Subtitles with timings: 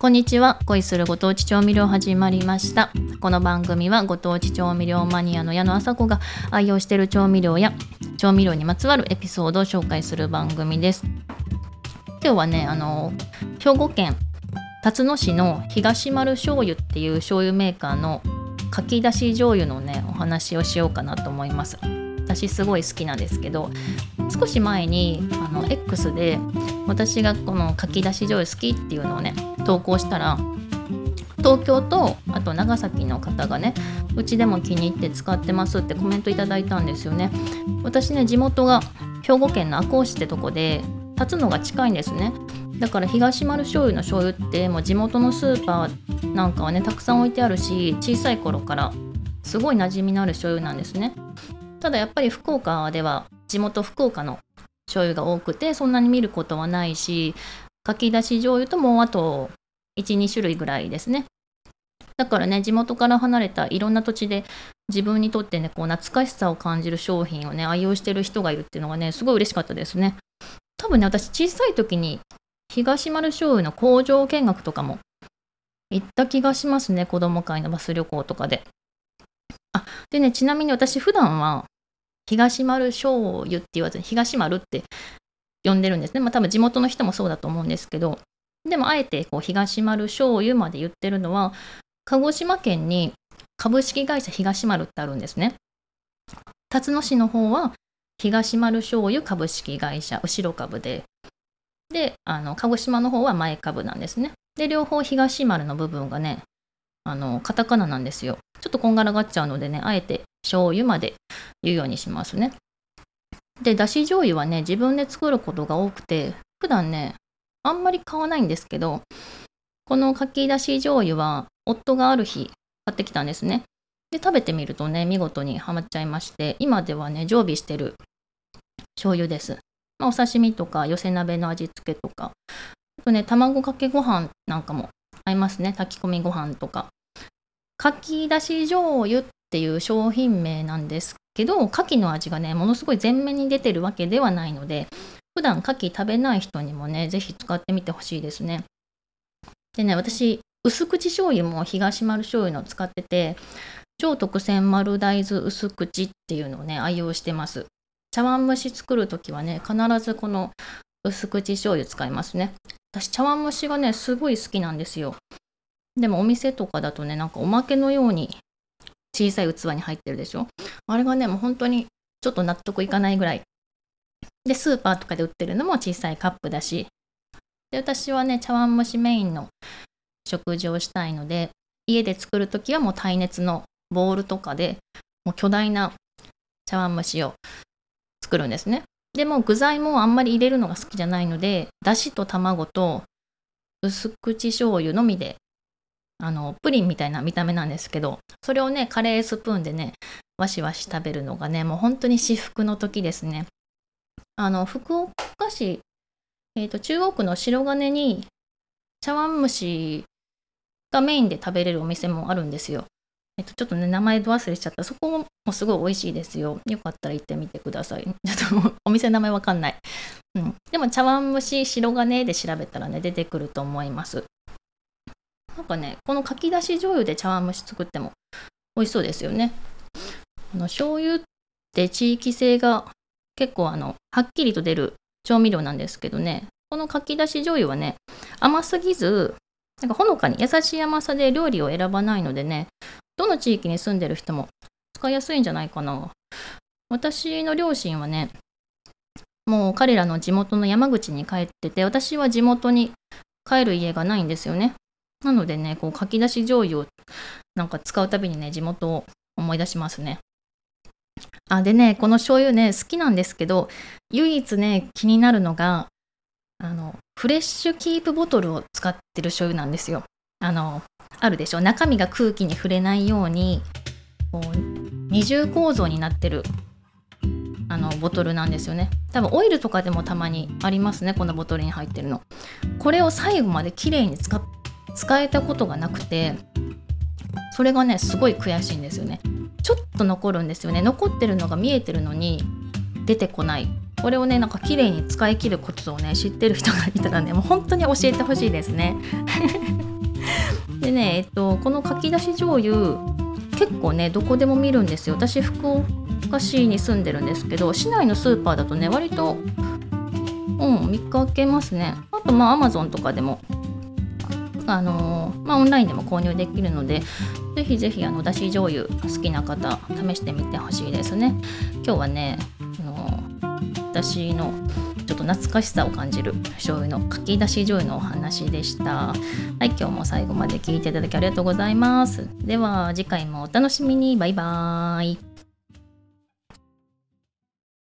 [0.00, 0.60] こんにちは。
[0.64, 2.92] 恋するご当地調味料始まりました。
[3.18, 6.20] この番組はご当地調味料マニアの矢野麻子が
[6.52, 7.72] 愛用している調味料や
[8.16, 11.02] 調味料にまつわるエピソードを紹介する番組です。
[12.22, 13.12] 今日はねあの
[13.58, 14.14] 兵庫県
[14.84, 18.22] 辰野市の東丸醤油っていう醤油メーカーの
[18.70, 21.76] かき出し醤油のねお話をしようかなと思います。
[22.22, 23.70] 私すごい好きなんですけど
[24.30, 26.38] 少し前にあの X で
[26.86, 29.34] 私がこのかき出し醤油好きっていうのをね
[29.68, 30.38] 投稿したら
[31.36, 33.74] 東京とあと長崎の方がね
[34.16, 37.30] うちでも気に入って使ってますってコメントいただいたんですよね。
[37.82, 38.80] 私ね地元が
[39.22, 40.80] 兵庫県の赤穂市ってとこで
[41.16, 42.32] 立つのが近いんですね。
[42.78, 48.92] だから東丸醤油の醤油ってもう地元のスーパーなんかはねたくさん置いてあるし小さい頃から
[49.42, 51.14] すごい馴染みのある醤油なんですね。
[51.78, 54.38] ただやっぱり福岡では地元福岡の
[54.86, 57.34] 醤油が多くてそんなに見ることはないし
[57.84, 59.50] かき出し醤油ともうあと
[60.02, 61.24] 12種類ぐらいですね。
[62.16, 64.44] だからね地元から離れたいろんな土地で
[64.88, 70.16] 自分にとってねこう懐かしさを感じる商品をね愛用してる人がいるっていうのがねすごい嬉しかったですね。
[70.76, 72.20] 多分ね私小さい時に
[72.72, 74.98] 東丸醤油の工場見学とかも
[75.90, 78.62] 行った気がしますね子供会のバス旅行とかで。
[79.72, 81.66] あでねちなみに私普段は
[82.26, 84.82] 東丸醤油って言わずに東丸って
[85.64, 86.20] 呼んでるんですね。
[86.20, 88.18] まあ多分地元の人もそうだと思うんですけど、
[88.68, 91.52] でもあえてこう東丸醤油まで言ってるのは、
[92.04, 93.12] 鹿児島県に
[93.56, 95.54] 株式会社東丸ってあるんですね。
[96.70, 97.72] 辰野市の方は
[98.18, 101.04] 東丸醤油株式会社後ろ株で、
[101.90, 104.32] で、あの鹿児島の方は前株なんですね。
[104.56, 106.42] で、両方東丸の部分がね、
[107.04, 108.38] あのカタカナなんですよ。
[108.60, 111.14] ちょっとこんがらがっちゃうのでね、あえて醤油まで
[111.62, 112.52] 言うようにしますね。
[113.62, 117.14] で、だし醤油はね、自分で作ることが多くて、普段ね、
[117.68, 119.02] あんまり買わないんですけど、
[119.84, 122.50] このかきだし醤油は、夫がある日
[122.86, 123.62] 買ってきたんですね。
[124.10, 127.94] で、食べてみるとね、見事にはまっちゃいまして、今ではね、常備してる
[128.96, 129.58] 醤油です。
[129.98, 132.32] まあ、お刺身とか、寄せ鍋の味付けとか、
[133.00, 134.88] あとね、卵かけご飯なんかも
[135.24, 135.74] 合いますね。
[135.76, 136.88] 炊き込みご飯とか。
[137.76, 144.88] かきだし醤油っていう商品名なんですけど牡蠣の味がねものすごい前面に出てるわけではないので
[145.38, 148.64] 普段牡蠣食べない人にもね是非使ってみてほしいですね。
[149.76, 153.36] でね私薄口醤油も東丸醤油の使ってて
[153.98, 157.66] 超特選丸大豆薄口っていうのをね愛用してます。
[158.10, 160.50] 茶碗蒸し作るときはね必ずこの
[161.04, 162.52] 薄口醤油使いますね。
[162.92, 165.14] 私茶碗蒸しがねすごい好きなんですよ。
[165.94, 168.36] でもお店とかだとねなんかおまけのように
[169.14, 170.48] 小さい器に入ってるでしょ？
[170.88, 171.86] あれがねもう本当に
[172.22, 173.42] ちょっと納得いかないぐらい
[174.48, 176.86] でスーパーとかで売ってるのも小さいカップだし。
[177.70, 179.48] で私はね茶碗蒸しメインの
[180.26, 181.50] 食事をしたいので
[181.86, 184.78] 家で作る時はもう耐熱のボウルとかで
[185.24, 185.92] もう巨大な
[186.64, 187.34] 茶碗蒸しを
[188.22, 188.84] 作るんですね。
[189.12, 193.02] でも具材もあんまり入れるのが好きじゃないのでだしと卵と
[193.82, 195.36] 薄口醤油のみで
[196.18, 199.92] あのプリンみたいな見た目なんですけどそれをねカレースプーンでね
[200.36, 203.46] わしわし食べるのがねもう本当に至福の時ですね。
[204.40, 205.14] あの福岡
[205.50, 205.80] 市、
[206.54, 208.24] えーと、中央区の白金に
[209.00, 210.04] 茶碗蒸し
[210.92, 212.84] がメインで食べれるお店もあるんですよ
[213.36, 214.82] えっと、ちょっとね、名前忘れしちゃった。
[214.82, 216.60] そこもすごい美味しいですよ。
[216.66, 218.02] よかったら行ってみてください。
[218.02, 218.12] ちょ
[218.46, 219.76] っともうお店の名前わかんない。
[220.34, 220.54] うん。
[220.72, 224.24] でも、茶碗蒸し白金で調べたらね、出てくると思います。
[225.56, 228.10] なんかね、このかき出し醤油で茶碗蒸し作っても
[228.74, 229.52] 美味しそうですよね。
[230.54, 231.20] あの醤油っ
[231.72, 232.86] て地域性が
[233.38, 237.94] 結構あのはっきりと出る調味料なんですけどね、このかき出し醤油はね、
[238.40, 239.36] 甘すぎず、
[239.80, 242.66] なんかほのかに優しい甘さで料理を選ばないのでね、
[243.16, 244.48] どの地域に住んでる人も
[244.94, 246.10] 使いやすいんじゃないかな。
[246.88, 248.30] 私の両親はね、
[249.46, 252.90] もう彼らの地元の山口に帰ってて、私は地元に
[253.48, 254.74] 帰る家がないんですよね。
[255.24, 256.86] なのでね、こう書き出し醤油を
[257.54, 259.04] なんか使うたびにね、地元を
[259.36, 260.18] 思い出しますね。
[261.48, 263.68] あ、でね、この醤油ね、好きなんですけど、
[264.12, 265.88] 唯一ね、気になるのが、
[266.58, 270.02] あの、フレッシュキープボトルを使ってる醤油なんですよ。
[270.40, 270.82] あの、
[271.20, 271.60] あるでしょ？
[271.60, 273.62] 中身が空気に触れないように、
[274.30, 274.56] こう、
[275.10, 276.42] 二重構造になってる
[277.70, 282.22] あのボトルなんですよね多分オイルとかでもたまにありますねこのボトルに入ってるの
[282.78, 284.42] これを最後まで綺麗に使っ
[284.94, 286.34] 使えたことがなくて
[287.52, 289.20] それがねすごい悔しいんですよね
[289.68, 290.80] ちょっと残るんですよね。
[290.80, 292.42] 残ってるのが見えてるのに
[293.04, 293.68] 出てこない。
[294.00, 298.96] これをねなんか綺麗に使い切るコツをね知ってる人がいたらねもう本当に教えてほしいですね。
[300.80, 302.96] でねえっとこのかき出し醤油
[303.58, 305.16] 結構ねどこでも見るんですよ。
[305.16, 305.84] 私福
[306.28, 309.36] 岡市に住んでるんですけど市内のスーパーだとね割と
[310.58, 311.94] うん見かけますね。
[312.10, 313.38] あとまあアマゾンとかでも
[314.74, 317.02] あのー、まあ、オンラインでも購入できるので
[317.56, 321.34] ぜひぜひあのだし醤油好きな方試してみてほしいですね。
[321.84, 324.52] 今日はねあのー、私の
[325.06, 328.84] ちょっと懐かしさを感じる醤油のかき出し醤油のお話でした。
[328.84, 329.14] は
[329.62, 332.28] い今日も最後まで聞いていただきありがとうございます。
[332.44, 334.16] では次回もお楽しみに。
[334.16, 335.37] バイバーイ。